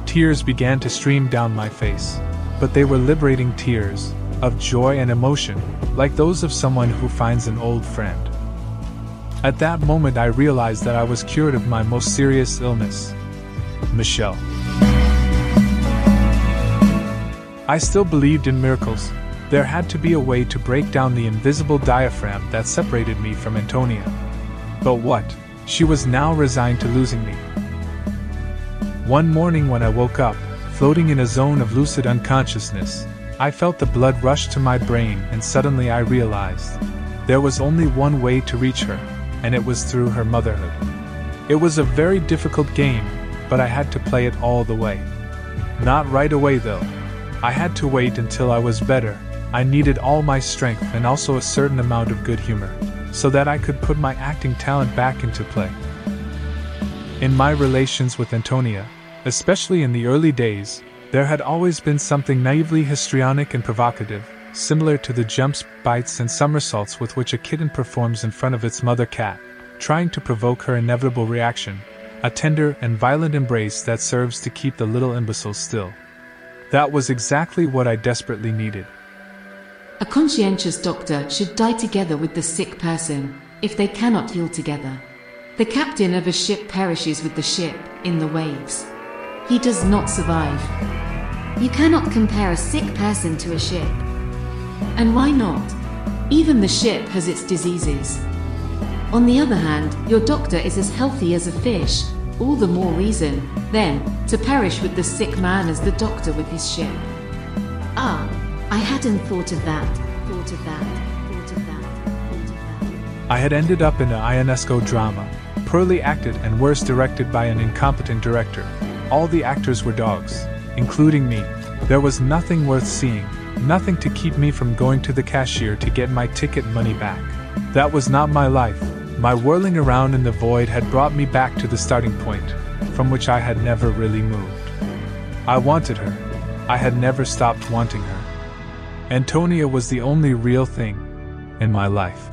Tears 0.07 0.45
began 0.45 0.79
to 0.79 0.89
stream 0.89 1.27
down 1.27 1.53
my 1.57 1.69
face, 1.69 2.21
but 2.61 2.73
they 2.73 2.85
were 2.85 2.97
liberating 2.97 3.53
tears, 3.57 4.15
of 4.43 4.61
joy 4.61 5.01
and 5.01 5.11
emotion, 5.11 5.61
like 5.97 6.15
those 6.15 6.45
of 6.45 6.53
someone 6.53 6.89
who 6.89 7.09
finds 7.09 7.49
an 7.49 7.59
old 7.59 7.85
friend. 7.85 8.31
At 9.43 9.59
that 9.59 9.81
moment, 9.81 10.19
I 10.19 10.27
realized 10.27 10.85
that 10.85 10.95
I 10.95 11.03
was 11.03 11.25
cured 11.25 11.57
of 11.57 11.67
my 11.67 11.83
most 11.83 12.15
serious 12.15 12.61
illness. 12.61 13.13
Michelle. 13.93 14.39
I 17.69 17.79
still 17.79 18.05
believed 18.05 18.47
in 18.47 18.61
miracles, 18.61 19.11
there 19.51 19.65
had 19.65 19.91
to 19.91 19.99
be 19.99 20.13
a 20.13 20.21
way 20.21 20.45
to 20.45 20.59
break 20.59 20.93
down 20.93 21.17
the 21.17 21.27
invisible 21.27 21.79
diaphragm 21.79 22.49
that 22.53 22.69
separated 22.69 23.19
me 23.21 23.35
from 23.35 23.57
Antonia. 23.57 24.05
But 24.85 24.97
what? 24.97 25.35
She 25.67 25.83
was 25.83 26.07
now 26.07 26.33
resigned 26.33 26.79
to 26.81 26.89
losing 26.89 27.27
me. 27.27 27.33
One 29.05 29.29
morning 29.29 29.69
when 29.69 29.83
I 29.83 29.89
woke 29.89 30.21
up, 30.21 30.37
floating 30.75 31.09
in 31.09 31.19
a 31.19 31.27
zone 31.27 31.61
of 31.61 31.77
lucid 31.77 32.07
unconsciousness, 32.07 33.05
I 33.41 33.51
felt 33.51 33.81
the 33.81 33.87
blood 33.87 34.23
rush 34.23 34.47
to 34.49 34.61
my 34.61 34.79
brain 34.79 35.19
and 35.33 35.43
suddenly 35.43 35.91
I 35.91 35.99
realized 35.99 36.79
there 37.27 37.41
was 37.41 37.61
only 37.61 37.89
one 37.89 38.23
way 38.23 38.41
to 38.43 38.57
reach 38.57 38.83
her, 38.83 39.01
and 39.43 39.57
it 39.57 39.65
was 39.65 39.83
through 39.83 40.11
her 40.11 40.25
motherhood. 40.25 40.73
It 41.51 41.57
was 41.57 41.79
a 41.79 41.83
very 41.83 42.21
difficult 42.21 42.73
game, 42.75 43.05
but 43.51 43.59
I 43.59 43.67
had 43.67 43.91
to 43.91 43.99
play 43.99 44.27
it 44.27 44.41
all 44.41 44.63
the 44.63 44.77
way. 44.77 45.01
Not 45.83 46.09
right 46.13 46.33
away 46.33 46.59
though. 46.59 46.83
I 47.43 47.53
had 47.53 47.77
to 47.77 47.89
wait 47.89 48.19
until 48.19 48.51
I 48.51 48.59
was 48.59 48.81
better 48.81 49.19
I 49.53 49.63
needed 49.63 49.99
all 49.99 50.23
my 50.23 50.39
strength 50.39 50.83
and 50.93 51.07
also 51.07 51.37
a 51.37 51.43
certain 51.43 51.79
amount 51.79 52.11
of 52.11 52.25
good 52.25 52.41
humor, 52.41 52.75
so 53.13 53.31
that 53.31 53.49
I 53.49 53.59
could 53.59 53.81
put 53.81 53.97
my 53.97 54.15
acting 54.17 54.55
talent 54.57 54.95
back 54.97 55.23
into 55.23 55.45
play. 55.45 55.71
In 57.21 57.35
my 57.35 57.53
relations 57.53 58.19
with 58.19 58.35
Antonia, 58.35 58.87
especially 59.25 59.83
in 59.83 59.93
the 59.93 60.07
early 60.07 60.33
days, 60.33 60.83
there 61.13 61.25
had 61.25 61.41
always 61.41 61.81
been 61.81 61.99
something 61.99 62.43
naively 62.43 62.83
histrionic 62.83 63.55
and 63.55 63.65
provocative, 63.65 64.29
similar 64.53 64.99
to 64.99 65.13
the 65.13 65.25
jumps, 65.25 65.65
bites, 65.83 66.21
and 66.21 66.31
somersaults 66.31 67.01
with 67.01 67.17
which 67.17 67.33
a 67.33 67.39
kitten 67.39 67.71
performs 67.71 68.25
in 68.25 68.31
front 68.31 68.55
of 68.55 68.65
its 68.65 68.83
mother 68.83 69.07
cat, 69.07 69.41
trying 69.79 70.11
to 70.11 70.21
provoke 70.21 70.63
her 70.65 70.77
inevitable 70.77 71.27
reaction, 71.27 71.79
a 72.25 72.31
tender 72.31 72.77
and 72.81 72.99
violent 72.99 73.35
embrace 73.35 73.83
that 73.83 74.01
serves 74.01 74.41
to 74.41 74.51
keep 74.51 74.77
the 74.77 74.85
little 74.85 75.15
imbecile 75.15 75.55
still. 75.55 75.95
That 76.71 76.91
was 76.91 77.11
exactly 77.11 77.67
what 77.67 77.87
I 77.87 77.97
desperately 77.97 78.51
needed. 78.51 78.87
A 80.01 80.07
conscientious 80.07 80.81
doctor 80.81 81.29
should 81.31 81.55
die 81.57 81.73
together 81.73 82.17
with 82.17 82.35
the 82.35 82.43
sick 82.43 82.79
person, 82.79 83.41
if 83.63 83.77
they 83.77 83.89
cannot 83.89 84.31
heal 84.31 84.49
together. 84.49 85.01
The 85.59 85.65
captain 85.65 86.13
of 86.15 86.27
a 86.27 86.33
ship 86.33 86.69
perishes 86.69 87.23
with 87.23 87.35
the 87.35 87.43
ship, 87.43 87.77
in 88.05 88.19
the 88.19 88.27
waves. 88.27 88.85
He 89.49 89.59
does 89.59 89.85
not 89.85 90.11
survive. 90.11 90.61
You 91.63 91.71
cannot 91.71 92.13
compare 92.13 92.51
a 92.51 92.57
sick 92.57 92.95
person 92.95 93.39
to 93.39 93.55
a 93.55 93.59
ship. 93.59 93.89
And 94.99 95.15
why 95.15 95.31
not? 95.31 95.73
Even 96.31 96.61
the 96.61 96.69
ship 96.69 97.09
has 97.09 97.29
its 97.29 97.45
diseases. 97.45 98.19
On 99.13 99.25
the 99.25 99.39
other 99.39 99.55
hand, 99.55 99.97
your 100.11 100.21
doctor 100.21 100.59
is 100.59 100.77
as 100.77 100.95
healthy 100.95 101.35
as 101.35 101.47
a 101.47 101.53
fish, 101.53 102.03
all 102.41 102.55
the 102.55 102.67
more 102.67 102.93
reason, 102.93 103.49
then, 103.73 104.03
to 104.27 104.37
perish 104.37 104.83
with 104.83 104.95
the 104.95 105.03
sick 105.03 105.39
man 105.39 105.69
as 105.69 105.81
the 105.81 105.93
doctor 105.93 106.33
with 106.33 106.47
his 106.49 106.71
ship. 106.71 106.95
Ah, 107.97 108.29
I 108.71 108.77
hadn't 108.77 109.21
thought 109.21 109.53
of 109.53 109.65
that, 109.65 109.97
thought 110.29 110.53
of 110.53 110.65
that, 110.65 110.83
thought 111.31 111.53
of 111.53 111.67
that, 111.67 112.31
thought 112.31 112.51
of 112.51 112.57
that. 112.57 113.31
I 113.31 113.39
had 113.39 113.53
ended 113.53 113.81
up 113.81 114.01
in 114.01 114.13
an 114.13 114.21
Ionesco 114.21 114.85
drama, 114.87 115.27
poorly 115.65 116.03
acted 116.03 116.37
and 116.37 116.61
worse 116.61 116.83
directed 116.83 117.33
by 117.33 117.47
an 117.47 117.59
incompetent 117.59 118.23
director. 118.23 118.67
All 119.11 119.27
the 119.27 119.43
actors 119.43 119.83
were 119.83 119.93
dogs, 119.93 120.45
including 120.77 121.29
me. 121.29 121.43
There 121.83 122.01
was 122.01 122.21
nothing 122.21 122.67
worth 122.67 122.87
seeing, 122.87 123.25
nothing 123.67 123.97
to 123.99 124.11
keep 124.11 124.37
me 124.37 124.51
from 124.51 124.75
going 124.75 125.01
to 125.03 125.13
the 125.13 125.23
cashier 125.23 125.77
to 125.77 125.91
get 125.91 126.11
my 126.11 126.27
ticket 126.29 126.67
money 126.67 126.95
back. 126.95 127.21
That 127.73 127.93
was 127.93 128.09
not 128.11 128.29
my 128.29 128.47
life. 128.47 128.83
My 129.19 129.35
whirling 129.35 129.79
around 129.79 130.15
in 130.15 130.23
the 130.23 130.31
void 130.31 130.69
had 130.69 130.91
brought 130.91 131.15
me 131.15 131.25
back 131.25 131.57
to 131.57 131.67
the 131.67 131.79
starting 131.79 132.17
point, 132.19 132.51
from 132.93 133.11
which 133.11 133.31
I 133.31 133.41
had 133.41 133.63
never 133.63 133.91
really 133.91 134.21
moved. 134.21 134.71
I 135.47 135.57
wanted 135.57 135.97
her. 135.97 136.15
I 136.69 136.77
had 136.77 136.99
never 136.99 137.25
stopped 137.25 137.71
wanting 137.71 138.03
her. 138.03 138.23
Antonia 139.11 139.67
was 139.67 139.89
the 139.89 140.03
only 140.03 140.35
real 140.35 140.67
thing 140.67 140.97
in 141.61 141.73
my 141.73 141.87
life. 141.87 142.29